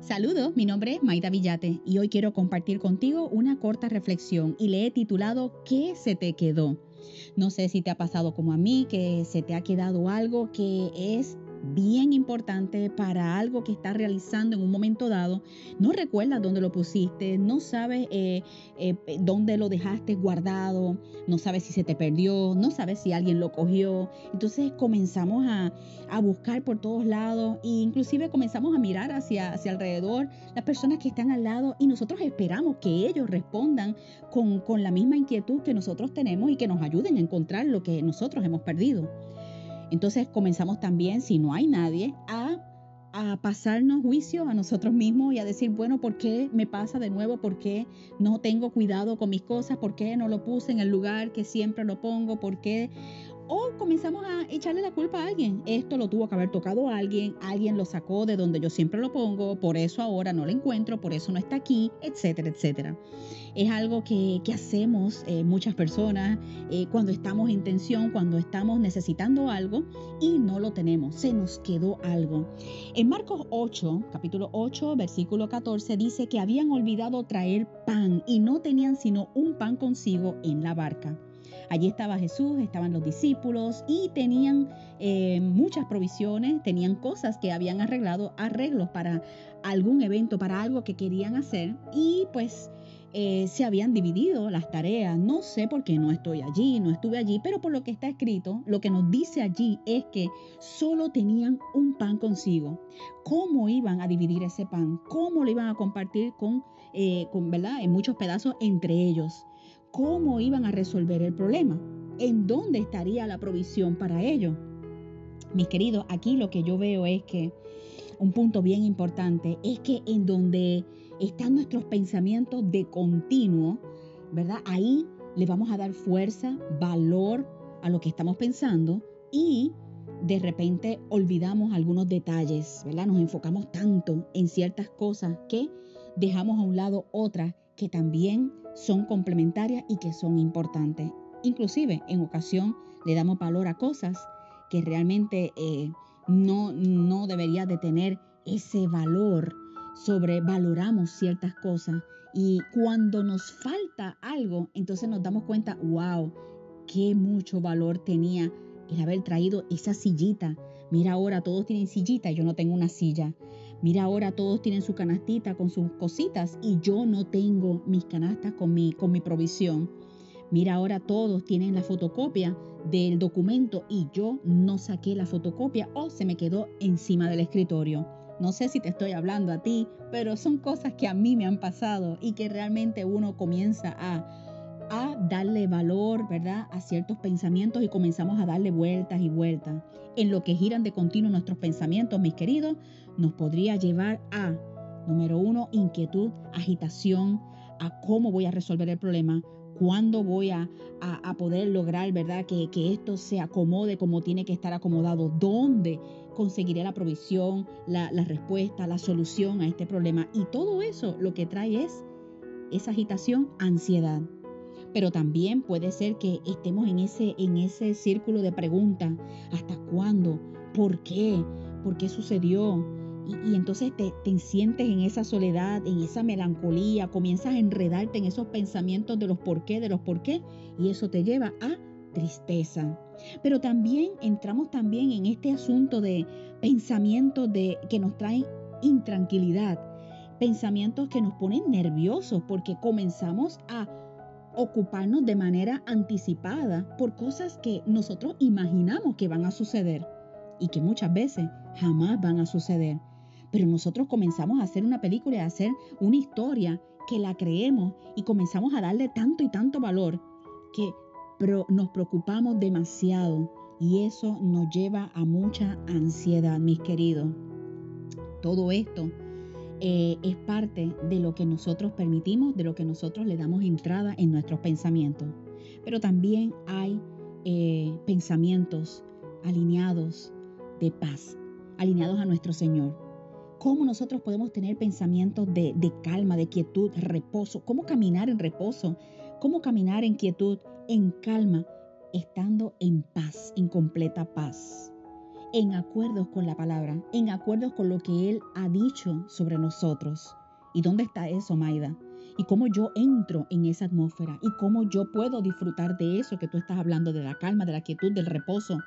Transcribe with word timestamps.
Saludos, 0.00 0.54
mi 0.54 0.66
nombre 0.66 0.94
es 0.94 1.02
Maida 1.02 1.30
Villate 1.30 1.80
y 1.84 1.98
hoy 1.98 2.08
quiero 2.08 2.32
compartir 2.32 2.78
contigo 2.78 3.28
una 3.28 3.58
corta 3.58 3.88
reflexión 3.88 4.54
y 4.58 4.68
le 4.68 4.86
he 4.86 4.90
titulado 4.90 5.62
¿Qué 5.64 5.94
se 5.96 6.14
te 6.14 6.34
quedó? 6.34 6.76
No 7.36 7.50
sé 7.50 7.68
si 7.68 7.82
te 7.82 7.90
ha 7.90 7.96
pasado 7.96 8.34
como 8.34 8.52
a 8.52 8.56
mí, 8.56 8.86
que 8.88 9.24
se 9.24 9.42
te 9.42 9.54
ha 9.54 9.62
quedado 9.62 10.08
algo 10.08 10.50
que 10.52 10.90
es 10.96 11.36
bien 11.72 12.12
importante 12.12 12.90
para 12.90 13.38
algo 13.38 13.64
que 13.64 13.72
estás 13.72 13.96
realizando 13.96 14.56
en 14.56 14.62
un 14.62 14.70
momento 14.70 15.08
dado, 15.08 15.42
no 15.78 15.92
recuerdas 15.92 16.42
dónde 16.42 16.60
lo 16.60 16.70
pusiste, 16.70 17.38
no 17.38 17.60
sabes 17.60 18.06
eh, 18.10 18.42
eh, 18.78 18.96
dónde 19.20 19.56
lo 19.56 19.68
dejaste 19.68 20.14
guardado, 20.14 20.98
no 21.26 21.38
sabes 21.38 21.64
si 21.64 21.72
se 21.72 21.84
te 21.84 21.94
perdió, 21.94 22.54
no 22.54 22.70
sabes 22.70 23.00
si 23.00 23.12
alguien 23.12 23.40
lo 23.40 23.52
cogió. 23.52 24.10
Entonces 24.32 24.72
comenzamos 24.72 25.46
a, 25.48 25.72
buscar 26.22 26.62
por 26.62 26.80
todos 26.80 27.04
lados 27.04 27.58
e 27.64 27.68
inclusive 27.68 28.30
comenzamos 28.30 28.74
a 28.76 28.78
mirar 28.78 29.10
hacia, 29.10 29.52
hacia 29.52 29.72
alrededor 29.72 30.28
las 30.54 30.64
personas 30.64 30.98
que 30.98 31.08
están 31.08 31.32
al 31.32 31.42
lado 31.42 31.74
y 31.80 31.88
nosotros 31.88 32.20
esperamos 32.20 32.76
que 32.76 32.88
ellos 32.88 33.28
respondan 33.28 33.96
con, 34.30 34.60
con 34.60 34.84
la 34.84 34.92
misma 34.92 35.16
inquietud 35.16 35.62
que 35.62 35.74
nosotros 35.74 36.14
tenemos 36.14 36.50
y 36.50 36.56
que 36.56 36.68
nos 36.68 36.80
ayuden 36.82 37.16
a 37.16 37.20
encontrar 37.20 37.66
lo 37.66 37.82
que 37.82 38.00
nosotros 38.00 38.44
hemos 38.44 38.60
perdido. 38.60 39.10
Entonces 39.90 40.28
comenzamos 40.28 40.80
también, 40.80 41.20
si 41.20 41.38
no 41.38 41.52
hay 41.52 41.66
nadie, 41.66 42.14
a, 42.28 42.58
a, 43.12 43.36
pasarnos 43.36 44.02
juicio 44.02 44.48
a 44.48 44.54
nosotros 44.54 44.92
mismos 44.92 45.34
y 45.34 45.38
a 45.38 45.44
decir, 45.44 45.70
bueno, 45.70 46.00
¿por 46.00 46.16
qué 46.16 46.50
me 46.52 46.66
pasa 46.66 46.98
de 46.98 47.10
nuevo? 47.10 47.38
¿Por 47.38 47.58
qué 47.58 47.86
no 48.18 48.40
tengo 48.40 48.70
cuidado 48.70 49.16
con 49.16 49.30
mis 49.30 49.42
cosas? 49.42 49.78
¿Por 49.78 49.94
qué 49.94 50.16
no 50.16 50.28
lo 50.28 50.44
puse 50.44 50.72
en 50.72 50.80
el 50.80 50.88
lugar 50.88 51.32
que 51.32 51.44
siempre 51.44 51.84
lo 51.84 52.00
pongo? 52.00 52.40
¿Por 52.40 52.60
qué? 52.60 52.90
O 53.46 53.72
comenzamos 53.76 54.24
a 54.24 54.46
echarle 54.48 54.80
la 54.80 54.90
culpa 54.90 55.22
a 55.22 55.26
alguien. 55.26 55.62
Esto 55.66 55.98
lo 55.98 56.08
tuvo 56.08 56.28
que 56.28 56.34
haber 56.34 56.50
tocado 56.50 56.88
a 56.88 56.96
alguien, 56.96 57.36
alguien 57.42 57.76
lo 57.76 57.84
sacó 57.84 58.24
de 58.24 58.36
donde 58.36 58.58
yo 58.58 58.70
siempre 58.70 59.00
lo 59.00 59.12
pongo, 59.12 59.56
por 59.56 59.76
eso 59.76 60.00
ahora 60.00 60.32
no 60.32 60.46
lo 60.46 60.50
encuentro, 60.50 60.98
por 60.98 61.12
eso 61.12 61.30
no 61.30 61.38
está 61.38 61.56
aquí, 61.56 61.90
etcétera, 62.00 62.48
etcétera. 62.48 62.96
Es 63.54 63.70
algo 63.70 64.02
que, 64.02 64.40
hacemos 64.54 65.24
eh, 65.26 65.44
muchas 65.44 65.74
personas 65.74 66.38
eh, 66.70 66.86
cuando 66.90 67.12
estamos 67.12 67.50
en 67.50 67.64
tensión, 67.64 68.10
cuando 68.12 68.38
estamos 68.38 68.80
necesitando 68.80 69.50
algo 69.50 69.84
y 70.20 70.38
no 70.38 70.58
lo 70.58 70.72
tenemos, 70.72 71.14
se 71.16 71.32
nos 71.34 71.58
quedó 71.58 71.98
algo. 72.02 72.48
En 72.94 73.08
Marcos 73.10 73.46
8, 73.50 74.04
capítulo 74.10 74.48
8, 74.52 74.96
versículo 74.96 75.48
14, 75.50 75.96
dice 75.98 76.28
que 76.28 76.40
habían 76.40 76.70
olvidado 76.70 77.24
traer 77.24 77.68
pan 77.84 78.22
y 78.26 78.38
no 78.38 78.60
tenían 78.60 78.96
sino 78.96 79.28
un 79.34 79.54
pan 79.54 79.76
consigo 79.76 80.36
en 80.42 80.62
la 80.62 80.72
barca. 80.72 81.18
Allí 81.70 81.88
estaba 81.88 82.18
Jesús, 82.18 82.58
estaban 82.58 82.92
los 82.92 83.04
discípulos 83.04 83.84
y 83.88 84.10
tenían 84.14 84.68
eh, 84.98 85.40
muchas 85.40 85.86
provisiones, 85.86 86.62
tenían 86.62 86.94
cosas 86.96 87.38
que 87.38 87.52
habían 87.52 87.80
arreglado, 87.80 88.32
arreglos 88.36 88.90
para 88.90 89.22
algún 89.62 90.02
evento, 90.02 90.38
para 90.38 90.62
algo 90.62 90.84
que 90.84 90.94
querían 90.94 91.36
hacer 91.36 91.74
y 91.92 92.26
pues 92.32 92.70
eh, 93.16 93.46
se 93.46 93.64
habían 93.64 93.94
dividido 93.94 94.50
las 94.50 94.70
tareas. 94.70 95.16
No 95.16 95.40
sé 95.42 95.68
por 95.68 95.84
qué 95.84 95.98
no 95.98 96.10
estoy 96.10 96.42
allí, 96.42 96.80
no 96.80 96.90
estuve 96.90 97.16
allí, 97.16 97.40
pero 97.42 97.60
por 97.60 97.70
lo 97.70 97.84
que 97.84 97.92
está 97.92 98.08
escrito, 98.08 98.62
lo 98.66 98.80
que 98.80 98.90
nos 98.90 99.08
dice 99.10 99.40
allí 99.40 99.78
es 99.86 100.04
que 100.12 100.28
solo 100.58 101.10
tenían 101.10 101.60
un 101.74 101.94
pan 101.94 102.18
consigo. 102.18 102.80
¿Cómo 103.24 103.68
iban 103.68 104.00
a 104.00 104.08
dividir 104.08 104.42
ese 104.42 104.66
pan? 104.66 105.00
¿Cómo 105.08 105.44
lo 105.44 105.50
iban 105.50 105.68
a 105.68 105.74
compartir 105.74 106.32
con, 106.34 106.64
eh, 106.92 107.28
con 107.30 107.52
¿verdad? 107.52 107.80
En 107.80 107.92
muchos 107.92 108.16
pedazos 108.16 108.56
entre 108.60 108.94
ellos 108.94 109.46
cómo 109.94 110.40
iban 110.40 110.64
a 110.64 110.72
resolver 110.72 111.22
el 111.22 111.32
problema, 111.32 111.80
en 112.18 112.48
dónde 112.48 112.80
estaría 112.80 113.28
la 113.28 113.38
provisión 113.38 113.94
para 113.94 114.24
ello. 114.24 114.56
Mis 115.54 115.68
queridos, 115.68 116.04
aquí 116.08 116.36
lo 116.36 116.50
que 116.50 116.64
yo 116.64 116.76
veo 116.76 117.06
es 117.06 117.22
que 117.22 117.52
un 118.18 118.32
punto 118.32 118.60
bien 118.60 118.82
importante 118.82 119.56
es 119.62 119.78
que 119.78 120.02
en 120.06 120.26
donde 120.26 120.84
están 121.20 121.54
nuestros 121.54 121.84
pensamientos 121.84 122.68
de 122.72 122.90
continuo, 122.90 123.78
¿verdad? 124.32 124.58
Ahí 124.64 125.06
le 125.36 125.46
vamos 125.46 125.70
a 125.70 125.76
dar 125.76 125.92
fuerza, 125.92 126.58
valor 126.80 127.46
a 127.82 127.88
lo 127.88 128.00
que 128.00 128.08
estamos 128.08 128.36
pensando 128.36 129.00
y 129.30 129.70
de 130.24 130.40
repente 130.40 130.98
olvidamos 131.08 131.72
algunos 131.72 132.08
detalles, 132.08 132.82
¿verdad? 132.84 133.06
Nos 133.06 133.20
enfocamos 133.20 133.70
tanto 133.70 134.26
en 134.34 134.48
ciertas 134.48 134.90
cosas 134.90 135.38
que 135.48 135.70
dejamos 136.16 136.58
a 136.58 136.62
un 136.62 136.74
lado 136.74 137.06
otras 137.12 137.54
que 137.76 137.88
también 137.88 138.52
son 138.74 139.04
complementarias 139.04 139.84
y 139.88 139.96
que 139.96 140.12
son 140.12 140.38
importantes. 140.38 141.10
Inclusive 141.42 142.02
en 142.08 142.20
ocasión 142.20 142.76
le 143.04 143.14
damos 143.14 143.38
valor 143.38 143.68
a 143.68 143.74
cosas 143.74 144.18
que 144.70 144.80
realmente 144.80 145.52
eh, 145.56 145.92
no, 146.26 146.72
no 146.72 147.26
debería 147.26 147.66
de 147.66 147.78
tener 147.78 148.18
ese 148.46 148.86
valor. 148.88 149.54
Sobrevaloramos 149.94 151.10
ciertas 151.10 151.54
cosas 151.54 152.02
y 152.34 152.58
cuando 152.72 153.22
nos 153.22 153.52
falta 153.52 154.18
algo, 154.20 154.68
entonces 154.74 155.08
nos 155.08 155.22
damos 155.22 155.44
cuenta, 155.44 155.78
wow, 155.80 156.32
qué 156.92 157.14
mucho 157.14 157.60
valor 157.60 157.98
tenía 157.98 158.50
el 158.90 159.00
haber 159.00 159.22
traído 159.22 159.64
esa 159.70 159.94
sillita. 159.94 160.56
Mira 160.90 161.12
ahora, 161.12 161.42
todos 161.42 161.66
tienen 161.66 161.86
sillita, 161.86 162.32
yo 162.32 162.42
no 162.42 162.54
tengo 162.54 162.74
una 162.74 162.88
silla. 162.88 163.32
Mira 163.82 164.04
ahora 164.04 164.32
todos 164.32 164.62
tienen 164.62 164.82
su 164.82 164.94
canastita 164.94 165.54
con 165.54 165.70
sus 165.70 165.90
cositas 165.92 166.58
y 166.62 166.78
yo 166.80 167.04
no 167.06 167.26
tengo 167.26 167.82
mis 167.86 168.04
canastas 168.04 168.52
con 168.52 168.72
mi, 168.72 168.92
con 168.92 169.12
mi 169.12 169.20
provisión. 169.20 169.90
Mira 170.50 170.74
ahora 170.74 171.00
todos 171.00 171.44
tienen 171.44 171.74
la 171.74 171.82
fotocopia 171.82 172.56
del 172.90 173.18
documento 173.18 173.84
y 173.88 174.06
yo 174.12 174.38
no 174.44 174.78
saqué 174.78 175.14
la 175.14 175.26
fotocopia 175.26 175.88
o 175.94 176.10
se 176.10 176.24
me 176.24 176.36
quedó 176.36 176.68
encima 176.80 177.28
del 177.28 177.40
escritorio. 177.40 178.06
No 178.40 178.52
sé 178.52 178.68
si 178.68 178.80
te 178.80 178.88
estoy 178.88 179.12
hablando 179.12 179.52
a 179.52 179.62
ti, 179.62 179.86
pero 180.10 180.36
son 180.36 180.58
cosas 180.58 180.94
que 180.94 181.06
a 181.06 181.14
mí 181.14 181.36
me 181.36 181.46
han 181.46 181.60
pasado 181.60 182.18
y 182.20 182.32
que 182.32 182.48
realmente 182.48 183.04
uno 183.04 183.36
comienza 183.36 183.94
a 183.98 184.53
a 184.90 185.16
darle 185.28 185.66
valor, 185.66 186.28
¿verdad?, 186.28 186.66
a 186.70 186.80
ciertos 186.80 187.16
pensamientos 187.18 187.82
y 187.82 187.88
comenzamos 187.88 188.40
a 188.40 188.46
darle 188.46 188.70
vueltas 188.70 189.20
y 189.20 189.28
vueltas. 189.28 189.82
En 190.16 190.30
lo 190.30 190.44
que 190.44 190.54
giran 190.54 190.82
de 190.82 190.92
continuo 190.92 191.30
nuestros 191.30 191.58
pensamientos, 191.58 192.20
mis 192.20 192.34
queridos, 192.34 192.76
nos 193.16 193.32
podría 193.32 193.76
llevar 193.76 194.20
a, 194.30 194.54
número 195.06 195.38
uno, 195.38 195.68
inquietud, 195.72 196.30
agitación, 196.52 197.40
a 197.80 198.00
cómo 198.00 198.30
voy 198.30 198.46
a 198.46 198.50
resolver 198.50 198.88
el 198.88 198.98
problema, 198.98 199.42
cuándo 199.78 200.22
voy 200.22 200.50
a, 200.50 200.68
poder 201.36 201.68
lograr, 201.68 202.10
¿verdad?, 202.12 202.46
que, 202.46 202.92
esto 202.92 203.16
se 203.16 203.40
acomode 203.40 203.96
como 203.96 204.22
tiene 204.22 204.44
que 204.44 204.52
estar 204.52 204.72
acomodado, 204.72 205.28
dónde 205.28 206.00
conseguiré 206.34 206.82
la 206.84 206.94
provisión, 206.94 207.66
la, 207.86 208.10
la 208.12 208.24
respuesta, 208.24 208.86
la 208.86 208.98
solución 208.98 209.60
a 209.60 209.66
este 209.66 209.84
problema. 209.84 210.28
Y 210.32 210.44
todo 210.44 210.80
eso 210.80 211.16
lo 211.18 211.34
que 211.34 211.44
trae 211.44 211.82
es 211.82 212.04
esa 212.70 212.92
agitación, 212.92 213.50
ansiedad 213.58 214.22
pero 214.94 215.10
también 215.10 215.60
puede 215.62 215.90
ser 215.90 216.16
que 216.18 216.40
estemos 216.46 216.88
en 216.88 217.00
ese, 217.00 217.34
en 217.36 217.58
ese 217.58 217.92
círculo 217.94 218.40
de 218.40 218.52
preguntas. 218.52 219.12
¿Hasta 219.52 219.76
cuándo? 219.90 220.40
¿Por 220.72 221.02
qué? 221.02 221.44
¿Por 221.82 221.98
qué 221.98 222.08
sucedió? 222.08 222.82
Y, 223.26 223.54
entonces 223.54 223.92
te, 223.96 224.12
te, 224.22 224.38
sientes 224.38 224.88
en 224.88 225.00
esa 225.00 225.24
soledad, 225.24 225.84
en 225.86 225.98
esa 226.00 226.22
melancolía, 226.22 227.08
comienzas 227.08 227.54
a 227.54 227.58
enredarte 227.58 228.18
en 228.18 228.26
esos 228.26 228.46
pensamientos 228.46 229.18
de 229.18 229.26
los 229.26 229.38
por 229.38 229.64
qué, 229.64 229.80
de 229.80 229.88
los 229.88 230.00
por 230.00 230.22
qué, 230.22 230.42
y 230.78 230.90
eso 230.90 231.10
te 231.10 231.24
lleva 231.24 231.52
a 231.60 231.76
tristeza. 232.12 232.96
Pero 233.42 233.60
también 233.60 234.12
entramos 234.22 234.70
también 234.70 235.10
en 235.10 235.26
este 235.26 235.52
asunto 235.52 236.00
de 236.00 236.26
pensamientos 236.60 237.52
de, 237.52 237.78
que 237.90 237.98
nos 237.98 238.16
traen 238.16 238.44
intranquilidad, 238.82 239.80
pensamientos 240.38 241.08
que 241.08 241.20
nos 241.20 241.34
ponen 241.34 241.70
nerviosos 241.70 242.42
porque 242.46 242.76
comenzamos 242.80 243.58
a 243.68 243.88
ocuparnos 244.56 245.24
de 245.24 245.36
manera 245.36 245.82
anticipada 245.86 246.96
por 246.96 247.14
cosas 247.16 247.58
que 247.62 247.82
nosotros 247.86 248.36
imaginamos 248.38 249.16
que 249.16 249.28
van 249.28 249.44
a 249.44 249.50
suceder 249.50 250.06
y 250.60 250.68
que 250.68 250.80
muchas 250.80 251.12
veces 251.12 251.48
jamás 251.76 252.20
van 252.20 252.40
a 252.40 252.46
suceder. 252.46 252.98
Pero 253.50 253.66
nosotros 253.66 254.08
comenzamos 254.08 254.60
a 254.60 254.64
hacer 254.64 254.84
una 254.84 255.00
película 255.00 255.42
a 255.42 255.46
hacer 255.46 255.70
una 256.00 256.16
historia 256.16 256.80
que 257.08 257.18
la 257.18 257.34
creemos 257.34 257.94
y 258.16 258.22
comenzamos 258.22 258.74
a 258.74 258.80
darle 258.80 259.08
tanto 259.14 259.44
y 259.44 259.50
tanto 259.50 259.80
valor 259.80 260.20
que 260.74 260.92
nos 261.68 261.90
preocupamos 261.90 262.58
demasiado 262.58 263.52
y 263.78 264.04
eso 264.04 264.38
nos 264.40 264.70
lleva 264.70 265.10
a 265.14 265.24
mucha 265.24 265.78
ansiedad, 265.88 266.58
mis 266.58 266.80
queridos. 266.80 267.28
Todo 268.40 268.70
esto 268.70 269.10
eh, 269.80 270.16
es 270.22 270.36
parte 270.36 270.94
de 271.08 271.20
lo 271.20 271.34
que 271.34 271.44
nosotros 271.44 271.92
permitimos, 271.92 272.56
de 272.56 272.64
lo 272.64 272.74
que 272.74 272.84
nosotros 272.84 273.26
le 273.26 273.36
damos 273.36 273.62
entrada 273.62 274.14
en 274.16 274.32
nuestros 274.32 274.60
pensamientos. 274.60 275.28
Pero 275.84 276.00
también 276.00 276.54
hay 276.66 277.00
eh, 277.44 277.92
pensamientos 278.06 279.04
alineados 279.44 280.32
de 280.80 280.90
paz, 280.90 281.36
alineados 281.78 282.18
a 282.18 282.24
nuestro 282.24 282.52
Señor. 282.52 282.96
¿Cómo 283.58 283.84
nosotros 283.84 284.20
podemos 284.22 284.52
tener 284.52 284.76
pensamientos 284.76 285.46
de, 285.52 285.72
de 285.76 285.92
calma, 286.02 286.36
de 286.36 286.48
quietud, 286.48 286.90
reposo? 286.96 287.64
¿Cómo 287.64 287.84
caminar 287.84 288.28
en 288.28 288.38
reposo? 288.38 288.96
¿Cómo 289.40 289.60
caminar 289.60 290.04
en 290.04 290.14
quietud, 290.14 290.58
en 290.88 291.10
calma, 291.22 291.66
estando 292.12 292.74
en 292.80 293.02
paz, 293.02 293.52
en 293.56 293.68
completa 293.68 294.24
paz? 294.24 294.93
En 295.54 295.72
acuerdo 295.72 296.28
con 296.32 296.46
la 296.46 296.56
palabra, 296.56 297.00
en 297.12 297.30
acuerdo 297.30 297.72
con 297.76 297.88
lo 297.88 298.00
que 298.00 298.28
Él 298.28 298.40
ha 298.56 298.68
dicho 298.68 299.24
sobre 299.28 299.56
nosotros. 299.56 300.34
¿Y 300.74 300.82
dónde 300.82 301.04
está 301.04 301.28
eso, 301.28 301.54
Maida? 301.54 301.96
¿Y 302.36 302.42
cómo 302.42 302.66
yo 302.66 302.90
entro 302.96 303.46
en 303.50 303.64
esa 303.66 303.84
atmósfera? 303.84 304.36
¿Y 304.42 304.50
cómo 304.58 304.82
yo 304.82 305.12
puedo 305.12 305.40
disfrutar 305.42 305.96
de 305.96 306.18
eso 306.18 306.40
que 306.40 306.48
tú 306.48 306.58
estás 306.58 306.76
hablando, 306.76 307.12
de 307.12 307.22
la 307.22 307.38
calma, 307.38 307.64
de 307.64 307.70
la 307.70 307.82
quietud, 307.82 308.10
del 308.10 308.26
reposo? 308.26 308.80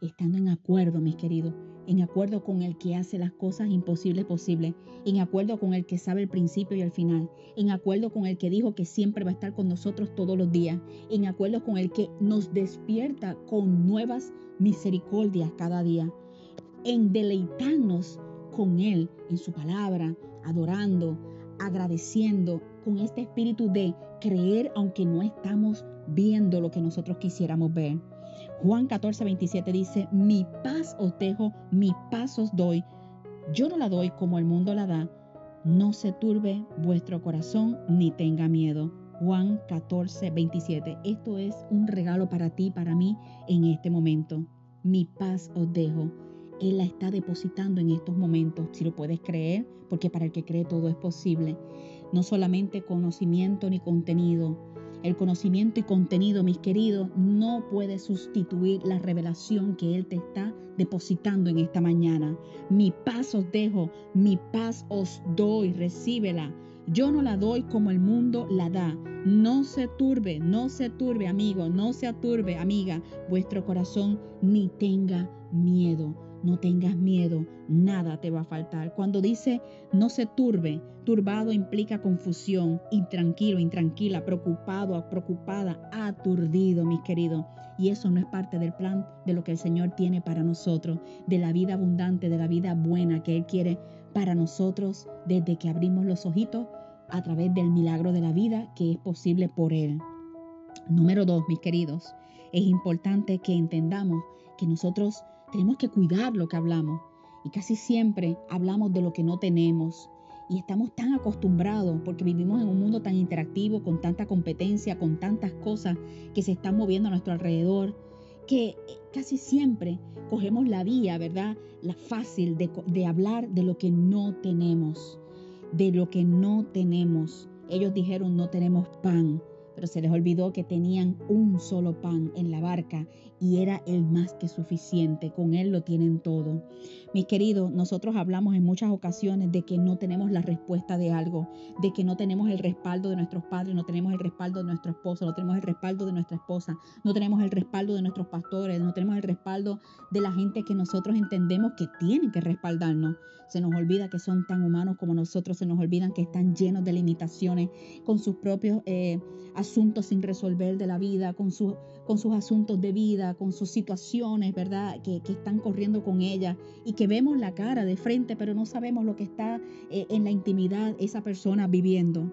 Estando 0.00 0.38
en 0.38 0.48
acuerdo, 0.48 1.00
mis 1.00 1.16
queridos, 1.16 1.54
en 1.86 2.02
acuerdo 2.02 2.42
con 2.42 2.62
el 2.62 2.76
que 2.76 2.96
hace 2.96 3.18
las 3.18 3.32
cosas 3.32 3.68
imposibles 3.70 4.24
posibles, 4.24 4.74
en 5.04 5.20
acuerdo 5.20 5.58
con 5.58 5.74
el 5.74 5.86
que 5.86 5.98
sabe 5.98 6.22
el 6.22 6.28
principio 6.28 6.76
y 6.76 6.82
el 6.82 6.90
final, 6.90 7.30
en 7.56 7.70
acuerdo 7.70 8.12
con 8.12 8.26
el 8.26 8.36
que 8.36 8.50
dijo 8.50 8.74
que 8.74 8.84
siempre 8.84 9.24
va 9.24 9.30
a 9.30 9.34
estar 9.34 9.54
con 9.54 9.68
nosotros 9.68 10.14
todos 10.14 10.36
los 10.36 10.50
días, 10.50 10.80
en 11.10 11.26
acuerdo 11.26 11.64
con 11.64 11.78
el 11.78 11.90
que 11.90 12.10
nos 12.20 12.52
despierta 12.52 13.36
con 13.46 13.86
nuevas 13.86 14.32
misericordias 14.58 15.52
cada 15.56 15.82
día, 15.82 16.12
en 16.84 17.12
deleitarnos 17.12 18.18
con 18.52 18.80
Él 18.80 19.08
en 19.30 19.38
su 19.38 19.52
palabra, 19.52 20.16
adorando, 20.44 21.18
agradeciendo, 21.58 22.60
con 22.84 22.98
este 22.98 23.22
espíritu 23.22 23.72
de 23.72 23.94
creer 24.20 24.70
aunque 24.76 25.06
no 25.06 25.22
estamos 25.22 25.84
viendo 26.08 26.60
lo 26.60 26.70
que 26.70 26.82
nosotros 26.82 27.16
quisiéramos 27.18 27.72
ver. 27.72 27.98
Juan 28.62 28.86
14, 28.86 29.24
27 29.24 29.72
dice, 29.72 30.08
mi 30.12 30.46
paz 30.62 30.96
os 30.98 31.16
dejo, 31.18 31.52
mi 31.70 31.92
paz 32.10 32.38
os 32.38 32.54
doy. 32.54 32.84
Yo 33.52 33.68
no 33.68 33.76
la 33.76 33.88
doy 33.88 34.10
como 34.10 34.38
el 34.38 34.44
mundo 34.44 34.74
la 34.74 34.86
da. 34.86 35.10
No 35.64 35.92
se 35.92 36.12
turbe 36.12 36.64
vuestro 36.78 37.22
corazón 37.22 37.78
ni 37.88 38.10
tenga 38.10 38.48
miedo. 38.48 38.92
Juan 39.20 39.60
14, 39.68 40.30
27. 40.30 40.98
Esto 41.04 41.38
es 41.38 41.54
un 41.70 41.86
regalo 41.86 42.28
para 42.28 42.50
ti, 42.50 42.70
para 42.70 42.94
mí, 42.94 43.16
en 43.48 43.64
este 43.64 43.90
momento. 43.90 44.44
Mi 44.82 45.04
paz 45.04 45.50
os 45.54 45.72
dejo. 45.72 46.10
Él 46.60 46.78
la 46.78 46.84
está 46.84 47.10
depositando 47.10 47.80
en 47.80 47.90
estos 47.90 48.16
momentos, 48.16 48.68
si 48.72 48.84
lo 48.84 48.94
puedes 48.94 49.20
creer, 49.20 49.66
porque 49.88 50.10
para 50.10 50.24
el 50.24 50.32
que 50.32 50.44
cree 50.44 50.64
todo 50.64 50.88
es 50.88 50.96
posible. 50.96 51.56
No 52.12 52.22
solamente 52.22 52.82
conocimiento 52.82 53.70
ni 53.70 53.80
contenido. 53.80 54.73
El 55.04 55.16
conocimiento 55.16 55.80
y 55.80 55.82
contenido, 55.82 56.42
mis 56.42 56.56
queridos, 56.56 57.10
no 57.14 57.62
puede 57.70 57.98
sustituir 57.98 58.80
la 58.86 58.98
revelación 58.98 59.76
que 59.76 59.94
Él 59.94 60.06
te 60.06 60.16
está 60.16 60.54
depositando 60.78 61.50
en 61.50 61.58
esta 61.58 61.82
mañana. 61.82 62.34
Mi 62.70 62.90
paz 63.04 63.34
os 63.34 63.44
dejo, 63.52 63.90
mi 64.14 64.38
paz 64.50 64.86
os 64.88 65.20
doy, 65.36 65.74
recíbela. 65.74 66.50
Yo 66.86 67.12
no 67.12 67.20
la 67.20 67.36
doy 67.36 67.64
como 67.64 67.90
el 67.90 68.00
mundo 68.00 68.46
la 68.50 68.70
da. 68.70 68.96
No 69.26 69.64
se 69.64 69.88
turbe, 69.88 70.38
no 70.38 70.70
se 70.70 70.88
turbe, 70.88 71.28
amigo, 71.28 71.68
no 71.68 71.92
se 71.92 72.06
aturbe, 72.06 72.56
amiga, 72.56 73.02
vuestro 73.28 73.62
corazón, 73.66 74.18
ni 74.40 74.68
tenga 74.78 75.30
miedo. 75.52 76.14
No 76.44 76.58
tengas 76.58 76.94
miedo, 76.94 77.46
nada 77.68 78.20
te 78.20 78.30
va 78.30 78.40
a 78.40 78.44
faltar. 78.44 78.94
Cuando 78.94 79.22
dice 79.22 79.62
no 79.92 80.10
se 80.10 80.26
turbe, 80.26 80.82
turbado 81.04 81.52
implica 81.52 82.02
confusión, 82.02 82.82
intranquilo, 82.90 83.58
intranquila, 83.58 84.26
preocupado, 84.26 85.08
preocupada, 85.08 85.80
aturdido, 85.90 86.84
mis 86.84 87.00
queridos. 87.00 87.46
Y 87.78 87.88
eso 87.88 88.10
no 88.10 88.20
es 88.20 88.26
parte 88.26 88.58
del 88.58 88.74
plan 88.74 89.06
de 89.24 89.32
lo 89.32 89.42
que 89.42 89.52
el 89.52 89.58
Señor 89.58 89.92
tiene 89.96 90.20
para 90.20 90.42
nosotros, 90.42 90.98
de 91.26 91.38
la 91.38 91.50
vida 91.50 91.74
abundante, 91.74 92.28
de 92.28 92.36
la 92.36 92.46
vida 92.46 92.74
buena 92.74 93.22
que 93.22 93.38
Él 93.38 93.46
quiere 93.46 93.78
para 94.12 94.34
nosotros 94.34 95.08
desde 95.26 95.56
que 95.56 95.70
abrimos 95.70 96.04
los 96.04 96.26
ojitos 96.26 96.66
a 97.08 97.22
través 97.22 97.54
del 97.54 97.70
milagro 97.70 98.12
de 98.12 98.20
la 98.20 98.32
vida 98.32 98.70
que 98.76 98.92
es 98.92 98.98
posible 98.98 99.48
por 99.48 99.72
Él. 99.72 99.98
Número 100.90 101.24
dos, 101.24 101.42
mis 101.48 101.60
queridos, 101.60 102.14
es 102.52 102.64
importante 102.64 103.38
que 103.38 103.54
entendamos 103.54 104.22
que 104.58 104.66
nosotros 104.66 105.24
tenemos 105.54 105.76
que 105.76 105.88
cuidar 105.88 106.34
lo 106.34 106.48
que 106.48 106.56
hablamos 106.56 107.00
y 107.44 107.50
casi 107.50 107.76
siempre 107.76 108.36
hablamos 108.50 108.92
de 108.92 109.00
lo 109.00 109.12
que 109.12 109.22
no 109.22 109.38
tenemos. 109.38 110.10
Y 110.50 110.58
estamos 110.58 110.92
tan 110.96 111.14
acostumbrados 111.14 112.00
porque 112.04 112.24
vivimos 112.24 112.60
en 112.60 112.66
un 112.66 112.80
mundo 112.80 113.02
tan 113.02 113.14
interactivo, 113.14 113.80
con 113.84 114.00
tanta 114.00 114.26
competencia, 114.26 114.98
con 114.98 115.20
tantas 115.20 115.52
cosas 115.52 115.96
que 116.34 116.42
se 116.42 116.50
están 116.50 116.76
moviendo 116.76 117.06
a 117.06 117.10
nuestro 117.10 117.34
alrededor, 117.34 117.96
que 118.48 118.70
eh, 118.70 118.76
casi 119.12 119.36
siempre 119.36 120.00
cogemos 120.28 120.66
la 120.66 120.82
vía, 120.82 121.18
¿verdad? 121.18 121.56
La 121.82 121.94
fácil 121.94 122.56
de, 122.56 122.68
de 122.88 123.06
hablar 123.06 123.48
de 123.48 123.62
lo 123.62 123.78
que 123.78 123.92
no 123.92 124.34
tenemos, 124.34 125.20
de 125.70 125.92
lo 125.92 126.10
que 126.10 126.24
no 126.24 126.66
tenemos. 126.72 127.48
Ellos 127.70 127.94
dijeron 127.94 128.36
no 128.36 128.50
tenemos 128.50 128.88
pan, 129.04 129.40
pero 129.76 129.86
se 129.86 130.00
les 130.00 130.10
olvidó 130.10 130.52
que 130.52 130.64
tenían 130.64 131.16
un 131.28 131.60
solo 131.60 132.00
pan 132.00 132.32
en 132.34 132.50
la 132.50 132.60
barca 132.60 133.06
y 133.44 133.60
era 133.60 133.82
el 133.86 134.06
más 134.06 134.32
que 134.32 134.48
suficiente. 134.48 135.30
Con 135.30 135.52
él 135.52 135.70
lo 135.70 135.82
tienen 135.82 136.18
todo. 136.18 136.62
Mis 137.12 137.26
queridos, 137.26 137.70
nosotros 137.70 138.16
hablamos 138.16 138.54
en 138.54 138.64
muchas 138.64 138.90
ocasiones 138.90 139.52
de 139.52 139.62
que 139.62 139.76
no 139.76 139.98
tenemos 139.98 140.30
la 140.30 140.40
respuesta 140.40 140.96
de 140.96 141.12
algo, 141.12 141.50
de 141.82 141.92
que 141.92 142.04
no 142.04 142.16
tenemos 142.16 142.48
el 142.48 142.58
respaldo 142.58 143.10
de 143.10 143.16
nuestros 143.16 143.44
padres, 143.44 143.74
no 143.74 143.84
tenemos 143.84 144.14
el 144.14 144.18
respaldo 144.18 144.60
de 144.60 144.64
nuestro 144.64 144.92
esposo, 144.92 145.26
no 145.26 145.34
tenemos 145.34 145.56
el 145.56 145.62
respaldo 145.62 146.06
de 146.06 146.12
nuestra 146.12 146.38
esposa, 146.38 146.78
no 147.04 147.12
tenemos 147.12 147.42
el 147.42 147.50
respaldo 147.50 147.94
de 147.94 148.00
nuestros 148.00 148.28
pastores, 148.28 148.80
no 148.80 148.94
tenemos 148.94 149.16
el 149.16 149.22
respaldo 149.22 149.78
de 150.10 150.20
la 150.22 150.32
gente 150.32 150.64
que 150.64 150.74
nosotros 150.74 151.14
entendemos 151.14 151.72
que 151.76 151.86
tienen 152.00 152.32
que 152.32 152.40
respaldarnos. 152.40 153.16
Se 153.48 153.60
nos 153.60 153.74
olvida 153.74 154.08
que 154.08 154.18
son 154.18 154.46
tan 154.46 154.64
humanos 154.64 154.96
como 154.98 155.12
nosotros, 155.12 155.58
se 155.58 155.66
nos 155.66 155.78
olvidan 155.78 156.12
que 156.14 156.22
están 156.22 156.56
llenos 156.56 156.82
de 156.82 156.94
limitaciones, 156.94 157.68
con 158.06 158.18
sus 158.18 158.36
propios 158.36 158.80
eh, 158.86 159.20
asuntos 159.54 160.06
sin 160.06 160.22
resolver 160.22 160.78
de 160.78 160.86
la 160.86 160.98
vida, 160.98 161.34
con, 161.34 161.50
con 162.04 162.18
sus 162.18 162.34
asuntos 162.34 162.80
de 162.80 162.92
vida, 162.92 163.33
con 163.36 163.52
sus 163.52 163.70
situaciones, 163.70 164.54
¿verdad? 164.54 165.00
Que, 165.02 165.20
están 165.28 165.58
corriendo 165.58 166.02
con 166.02 166.22
ella 166.22 166.56
y 166.84 166.92
que 166.92 167.06
vemos 167.06 167.38
la 167.38 167.54
cara 167.54 167.84
de 167.84 167.96
frente, 167.96 168.36
pero 168.36 168.54
no 168.54 168.66
sabemos 168.66 169.04
lo 169.04 169.16
que 169.16 169.24
está 169.24 169.60
eh, 169.90 170.06
en 170.10 170.24
la 170.24 170.30
intimidad 170.30 170.94
esa 170.98 171.22
persona 171.22 171.66
viviendo. 171.66 172.30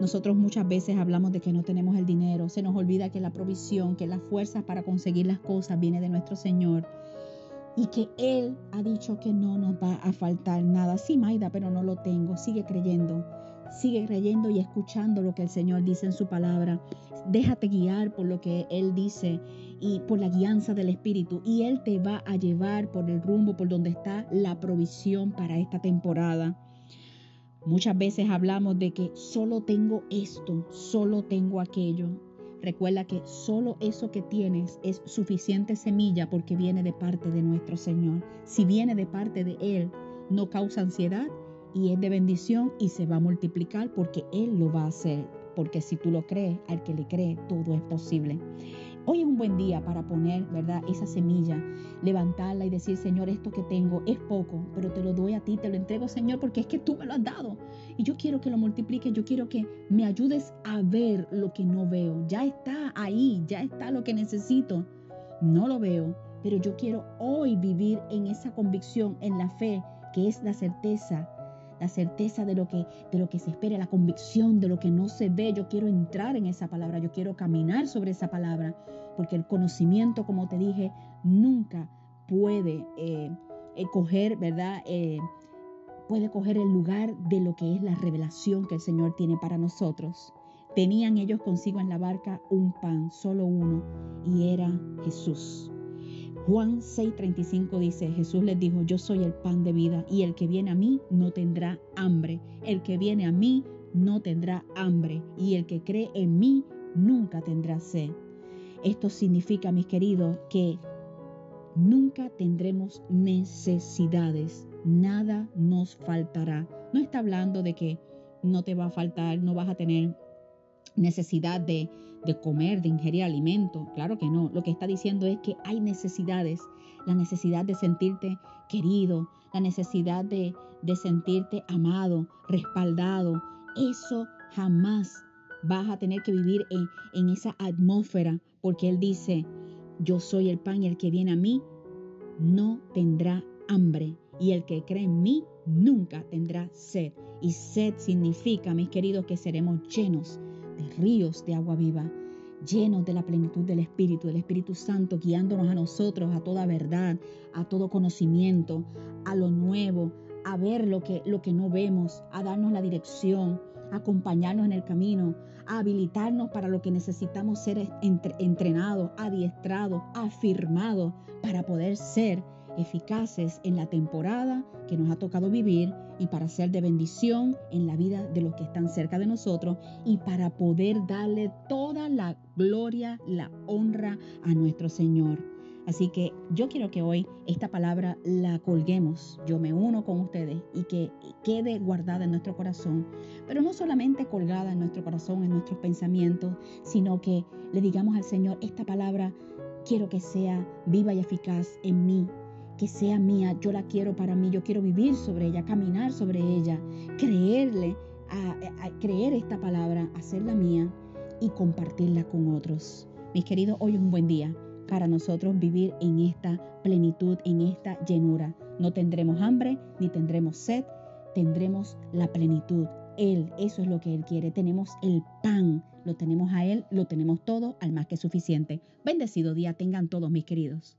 Nosotros 0.00 0.36
muchas 0.36 0.66
veces 0.66 0.96
hablamos 0.96 1.32
de 1.32 1.40
que 1.40 1.52
no 1.52 1.62
tenemos 1.62 1.96
el 1.96 2.06
dinero, 2.06 2.48
se 2.48 2.62
nos 2.62 2.74
olvida 2.74 3.10
que 3.10 3.20
la 3.20 3.32
provisión, 3.32 3.96
que 3.96 4.06
las 4.06 4.22
fuerzas 4.22 4.64
para 4.64 4.82
conseguir 4.82 5.26
las 5.26 5.40
cosas 5.40 5.78
viene 5.78 6.00
de 6.00 6.08
nuestro 6.08 6.36
Señor 6.36 6.86
y 7.76 7.86
que 7.86 8.08
Él 8.18 8.56
ha 8.72 8.82
dicho 8.82 9.18
que 9.20 9.32
no 9.32 9.58
nos 9.58 9.74
va 9.74 9.94
a 9.96 10.12
faltar 10.12 10.62
nada. 10.62 10.98
Sí, 10.98 11.16
Maida, 11.16 11.50
pero 11.50 11.70
no 11.70 11.82
lo 11.82 11.96
tengo. 11.96 12.36
Sigue 12.36 12.64
creyendo. 12.64 13.24
Sigue 13.70 14.04
creyendo 14.04 14.50
y 14.50 14.58
escuchando 14.58 15.22
lo 15.22 15.34
que 15.34 15.42
el 15.42 15.48
Señor 15.48 15.84
dice 15.84 16.06
en 16.06 16.12
su 16.12 16.26
palabra. 16.26 16.80
Déjate 17.26 17.68
guiar 17.68 18.14
por 18.14 18.26
lo 18.26 18.40
que 18.40 18.66
Él 18.70 18.94
dice 18.94 19.40
y 19.80 20.00
por 20.00 20.18
la 20.18 20.28
guianza 20.28 20.74
del 20.74 20.88
Espíritu. 20.88 21.40
Y 21.44 21.62
Él 21.62 21.82
te 21.84 21.98
va 21.98 22.22
a 22.26 22.36
llevar 22.36 22.90
por 22.90 23.08
el 23.08 23.22
rumbo, 23.22 23.56
por 23.56 23.68
donde 23.68 23.90
está 23.90 24.26
la 24.32 24.58
provisión 24.58 25.32
para 25.32 25.58
esta 25.58 25.80
temporada. 25.80 26.58
Muchas 27.64 27.96
veces 27.96 28.28
hablamos 28.28 28.78
de 28.78 28.92
que 28.92 29.10
solo 29.14 29.60
tengo 29.62 30.02
esto, 30.10 30.66
solo 30.70 31.22
tengo 31.22 31.60
aquello. 31.60 32.08
Recuerda 32.62 33.04
que 33.04 33.22
solo 33.24 33.76
eso 33.80 34.10
que 34.10 34.22
tienes 34.22 34.80
es 34.82 35.00
suficiente 35.04 35.76
semilla 35.76 36.28
porque 36.28 36.56
viene 36.56 36.82
de 36.82 36.92
parte 36.92 37.30
de 37.30 37.42
nuestro 37.42 37.76
Señor. 37.76 38.24
Si 38.44 38.64
viene 38.64 38.94
de 38.94 39.06
parte 39.06 39.44
de 39.44 39.56
Él, 39.60 39.90
no 40.28 40.50
causa 40.50 40.80
ansiedad 40.80 41.26
y 41.74 41.92
es 41.92 42.00
de 42.00 42.08
bendición 42.08 42.72
y 42.78 42.88
se 42.88 43.06
va 43.06 43.16
a 43.16 43.20
multiplicar 43.20 43.92
porque 43.94 44.24
Él 44.32 44.58
lo 44.58 44.72
va 44.72 44.84
a 44.84 44.88
hacer. 44.88 45.24
Porque 45.56 45.80
si 45.80 45.96
tú 45.96 46.10
lo 46.10 46.26
crees, 46.26 46.58
al 46.68 46.82
que 46.82 46.94
le 46.94 47.06
cree, 47.06 47.36
todo 47.48 47.74
es 47.74 47.82
posible. 47.82 48.38
Hoy 49.06 49.20
es 49.20 49.26
un 49.26 49.36
buen 49.36 49.56
día 49.56 49.82
para 49.82 50.06
poner, 50.06 50.44
¿verdad? 50.46 50.82
Esa 50.88 51.06
semilla, 51.06 51.60
levantarla 52.02 52.66
y 52.66 52.70
decir, 52.70 52.96
Señor, 52.96 53.28
esto 53.28 53.50
que 53.50 53.62
tengo 53.64 54.02
es 54.06 54.18
poco, 54.18 54.64
pero 54.74 54.92
te 54.92 55.02
lo 55.02 55.12
doy 55.12 55.32
a 55.34 55.40
ti, 55.40 55.56
te 55.56 55.68
lo 55.68 55.76
entrego, 55.76 56.06
Señor, 56.06 56.38
porque 56.38 56.60
es 56.60 56.66
que 56.66 56.78
tú 56.78 56.96
me 56.96 57.06
lo 57.06 57.14
has 57.14 57.24
dado. 57.24 57.56
Y 57.96 58.02
yo 58.04 58.16
quiero 58.16 58.40
que 58.40 58.50
lo 58.50 58.58
multipliques, 58.58 59.12
yo 59.12 59.24
quiero 59.24 59.48
que 59.48 59.66
me 59.88 60.04
ayudes 60.04 60.52
a 60.64 60.82
ver 60.82 61.26
lo 61.32 61.52
que 61.52 61.64
no 61.64 61.88
veo. 61.88 62.24
Ya 62.28 62.44
está 62.44 62.92
ahí, 62.94 63.42
ya 63.46 63.62
está 63.62 63.90
lo 63.90 64.04
que 64.04 64.14
necesito. 64.14 64.86
No 65.40 65.66
lo 65.66 65.78
veo, 65.78 66.14
pero 66.42 66.58
yo 66.58 66.76
quiero 66.76 67.04
hoy 67.18 67.56
vivir 67.56 67.98
en 68.10 68.26
esa 68.26 68.52
convicción, 68.52 69.16
en 69.20 69.38
la 69.38 69.48
fe, 69.48 69.82
que 70.12 70.28
es 70.28 70.42
la 70.42 70.52
certeza 70.52 71.28
la 71.80 71.88
certeza 71.88 72.44
de 72.44 72.54
lo 72.54 72.68
que 72.68 72.86
de 73.10 73.18
lo 73.18 73.28
que 73.28 73.38
se 73.38 73.50
espera, 73.50 73.78
la 73.78 73.86
convicción 73.86 74.60
de 74.60 74.68
lo 74.68 74.78
que 74.78 74.90
no 74.90 75.08
se 75.08 75.28
ve. 75.30 75.52
Yo 75.52 75.68
quiero 75.68 75.88
entrar 75.88 76.36
en 76.36 76.46
esa 76.46 76.68
palabra, 76.68 76.98
yo 76.98 77.10
quiero 77.10 77.34
caminar 77.34 77.88
sobre 77.88 78.12
esa 78.12 78.28
palabra, 78.28 78.76
porque 79.16 79.36
el 79.36 79.46
conocimiento, 79.46 80.24
como 80.24 80.46
te 80.46 80.58
dije, 80.58 80.92
nunca 81.24 81.90
puede 82.28 82.86
eh, 82.96 83.30
eh, 83.76 83.84
coger, 83.92 84.36
¿verdad? 84.36 84.82
Eh, 84.86 85.18
puede 86.08 86.30
coger 86.30 86.56
el 86.56 86.68
lugar 86.72 87.16
de 87.28 87.40
lo 87.40 87.54
que 87.56 87.76
es 87.76 87.82
la 87.82 87.94
revelación 87.94 88.66
que 88.66 88.76
el 88.76 88.80
Señor 88.80 89.14
tiene 89.16 89.36
para 89.40 89.58
nosotros. 89.58 90.32
Tenían 90.76 91.18
ellos 91.18 91.40
consigo 91.42 91.80
en 91.80 91.88
la 91.88 91.98
barca 91.98 92.40
un 92.50 92.72
pan, 92.80 93.10
solo 93.10 93.44
uno, 93.44 93.82
y 94.24 94.48
era 94.48 94.70
Jesús. 95.04 95.72
Juan 96.50 96.80
6:35 96.80 97.78
dice, 97.78 98.10
Jesús 98.10 98.42
les 98.42 98.58
dijo, 98.58 98.82
yo 98.82 98.98
soy 98.98 99.22
el 99.22 99.32
pan 99.32 99.62
de 99.62 99.72
vida 99.72 100.04
y 100.10 100.22
el 100.22 100.34
que 100.34 100.48
viene 100.48 100.72
a 100.72 100.74
mí 100.74 101.00
no 101.08 101.30
tendrá 101.30 101.78
hambre. 101.94 102.40
El 102.64 102.82
que 102.82 102.98
viene 102.98 103.24
a 103.24 103.30
mí 103.30 103.62
no 103.94 104.20
tendrá 104.20 104.64
hambre 104.74 105.22
y 105.38 105.54
el 105.54 105.64
que 105.66 105.84
cree 105.84 106.10
en 106.12 106.40
mí 106.40 106.64
nunca 106.96 107.40
tendrá 107.40 107.78
sed. 107.78 108.10
Esto 108.82 109.10
significa, 109.10 109.70
mis 109.70 109.86
queridos, 109.86 110.38
que 110.50 110.76
nunca 111.76 112.30
tendremos 112.30 113.00
necesidades, 113.08 114.66
nada 114.84 115.48
nos 115.54 115.94
faltará. 115.94 116.66
No 116.92 116.98
está 116.98 117.20
hablando 117.20 117.62
de 117.62 117.74
que 117.74 118.00
no 118.42 118.64
te 118.64 118.74
va 118.74 118.86
a 118.86 118.90
faltar, 118.90 119.38
no 119.38 119.54
vas 119.54 119.68
a 119.68 119.76
tener 119.76 120.16
necesidad 120.96 121.60
de, 121.60 121.88
comer, 122.42 122.82
de 122.82 122.88
ingerir 122.88 123.24
alimento. 123.24 123.88
Claro 123.94 124.18
que 124.18 124.28
no. 124.28 124.50
Lo 124.52 124.62
que 124.62 124.70
está 124.70 124.86
diciendo 124.86 125.26
es 125.26 125.38
que 125.40 125.56
hay 125.64 125.80
necesidades. 125.80 126.60
La 127.06 127.14
necesidad 127.14 127.64
de 127.64 127.74
sentirte 127.74 128.38
querido, 128.68 129.28
la 129.52 129.60
necesidad 129.60 130.24
de, 130.24 130.54
de 130.82 130.96
sentirte 130.96 131.64
amado, 131.68 132.26
respaldado. 132.48 133.42
Eso 133.76 134.26
jamás 134.52 135.24
vas 135.62 135.88
a 135.88 135.98
tener 135.98 136.22
que 136.22 136.32
vivir 136.32 136.66
en, 136.70 136.88
en 137.14 137.30
esa 137.30 137.54
atmósfera 137.58 138.38
porque 138.60 138.88
Él 138.88 138.98
dice, 138.98 139.46
yo 139.98 140.20
soy 140.20 140.50
el 140.50 140.58
pan 140.58 140.82
y 140.82 140.88
el 140.88 140.96
que 140.96 141.10
viene 141.10 141.32
a 141.32 141.36
mí 141.36 141.62
no 142.38 142.80
tendrá 142.94 143.44
hambre 143.68 144.16
y 144.38 144.52
el 144.52 144.64
que 144.64 144.82
cree 144.84 145.04
en 145.04 145.22
mí 145.22 145.44
nunca 145.66 146.22
tendrá 146.30 146.68
sed. 146.72 147.12
Y 147.42 147.52
sed 147.52 147.94
significa, 147.96 148.74
mis 148.74 148.88
queridos, 148.88 149.26
que 149.26 149.36
seremos 149.36 149.80
llenos 149.88 150.40
ríos 150.96 151.44
de 151.46 151.54
agua 151.54 151.76
viva, 151.76 152.10
llenos 152.66 153.04
de 153.04 153.12
la 153.12 153.22
plenitud 153.22 153.64
del 153.64 153.78
Espíritu, 153.78 154.26
del 154.26 154.36
Espíritu 154.36 154.74
Santo, 154.74 155.18
guiándonos 155.18 155.68
a 155.68 155.74
nosotros 155.74 156.34
a 156.34 156.40
toda 156.40 156.66
verdad, 156.66 157.16
a 157.54 157.64
todo 157.64 157.88
conocimiento, 157.88 158.84
a 159.24 159.34
lo 159.34 159.50
nuevo, 159.50 160.12
a 160.44 160.56
ver 160.56 160.86
lo 160.86 161.02
que, 161.02 161.22
lo 161.24 161.42
que 161.42 161.52
no 161.52 161.70
vemos, 161.70 162.22
a 162.32 162.42
darnos 162.42 162.72
la 162.72 162.82
dirección, 162.82 163.60
a 163.92 163.96
acompañarnos 163.96 164.66
en 164.66 164.72
el 164.72 164.84
camino, 164.84 165.34
a 165.66 165.78
habilitarnos 165.78 166.50
para 166.50 166.68
lo 166.68 166.82
que 166.82 166.90
necesitamos 166.90 167.60
ser 167.60 167.88
entrenados, 168.02 169.10
adiestrados, 169.16 170.02
afirmados 170.14 171.12
para 171.42 171.62
poder 171.62 171.96
ser 171.96 172.42
eficaces 172.78 173.60
en 173.64 173.76
la 173.76 173.86
temporada 173.86 174.64
que 174.88 174.96
nos 174.96 175.10
ha 175.10 175.16
tocado 175.16 175.50
vivir 175.50 175.92
y 176.18 176.26
para 176.26 176.48
ser 176.48 176.70
de 176.70 176.80
bendición 176.80 177.56
en 177.70 177.86
la 177.86 177.96
vida 177.96 178.26
de 178.26 178.42
los 178.42 178.54
que 178.54 178.64
están 178.64 178.88
cerca 178.88 179.18
de 179.18 179.26
nosotros 179.26 179.78
y 180.04 180.18
para 180.18 180.50
poder 180.50 181.06
darle 181.06 181.52
toda 181.68 182.08
la 182.08 182.36
gloria, 182.56 183.18
la 183.26 183.50
honra 183.66 184.18
a 184.44 184.54
nuestro 184.54 184.88
Señor. 184.88 185.38
Así 185.86 186.08
que 186.08 186.32
yo 186.50 186.68
quiero 186.68 186.90
que 186.90 187.02
hoy 187.02 187.26
esta 187.46 187.68
palabra 187.68 188.16
la 188.22 188.58
colguemos. 188.60 189.40
Yo 189.46 189.58
me 189.58 189.72
uno 189.72 190.04
con 190.04 190.20
ustedes 190.20 190.62
y 190.74 190.84
que 190.84 191.10
quede 191.42 191.78
guardada 191.78 192.24
en 192.24 192.30
nuestro 192.30 192.54
corazón. 192.54 193.06
Pero 193.48 193.62
no 193.62 193.72
solamente 193.72 194.26
colgada 194.26 194.72
en 194.72 194.78
nuestro 194.78 195.02
corazón, 195.02 195.42
en 195.42 195.50
nuestros 195.50 195.78
pensamientos, 195.78 196.52
sino 196.84 197.20
que 197.20 197.44
le 197.72 197.80
digamos 197.80 198.14
al 198.14 198.24
Señor, 198.24 198.58
esta 198.60 198.84
palabra 198.84 199.32
quiero 199.84 200.08
que 200.08 200.20
sea 200.20 200.66
viva 200.86 201.12
y 201.14 201.18
eficaz 201.18 201.68
en 201.82 202.04
mí, 202.06 202.26
que 202.80 202.88
sea 202.88 203.18
mía, 203.18 203.54
yo 203.60 203.72
la 203.72 203.82
quiero 203.82 204.16
para 204.16 204.34
mí, 204.34 204.48
yo 204.48 204.62
quiero 204.62 204.80
vivir 204.80 205.14
sobre 205.14 205.48
ella, 205.48 205.66
caminar 205.66 206.12
sobre 206.12 206.40
ella, 206.40 206.80
creerle, 207.18 207.94
creer 209.02 209.34
esta 209.34 209.60
palabra, 209.60 210.08
hacerla 210.14 210.54
mía 210.54 210.90
y 211.42 211.50
compartirla 211.50 212.24
con 212.24 212.54
otros. 212.54 213.06
Mis 213.34 213.44
queridos, 213.44 213.76
hoy 213.80 213.96
es 213.96 214.00
un 214.00 214.10
buen 214.10 214.26
día 214.26 214.56
para 214.88 215.06
nosotros 215.06 215.58
vivir 215.58 215.92
en 216.00 216.20
esta 216.20 216.58
plenitud, 216.82 217.36
en 217.44 217.60
esta 217.60 218.02
llenura. 218.06 218.56
No 218.78 218.94
tendremos 218.94 219.42
hambre 219.42 219.78
ni 219.98 220.08
tendremos 220.08 220.56
sed, 220.56 220.86
tendremos 221.34 221.98
la 222.14 222.32
plenitud. 222.32 222.86
Él, 223.18 223.52
eso 223.58 223.82
es 223.82 223.88
lo 223.88 224.00
que 224.00 224.14
Él 224.14 224.24
quiere. 224.24 224.52
Tenemos 224.52 224.88
el 225.02 225.22
pan, 225.42 225.84
lo 226.06 226.14
tenemos 226.14 226.50
a 226.54 226.64
Él, 226.64 226.86
lo 226.90 227.04
tenemos 227.04 227.44
todo, 227.44 227.76
al 227.82 227.92
más 227.92 228.06
que 228.06 228.16
suficiente. 228.16 228.80
Bendecido 229.04 229.52
día 229.52 229.74
tengan 229.74 230.08
todos 230.08 230.30
mis 230.30 230.46
queridos. 230.46 230.96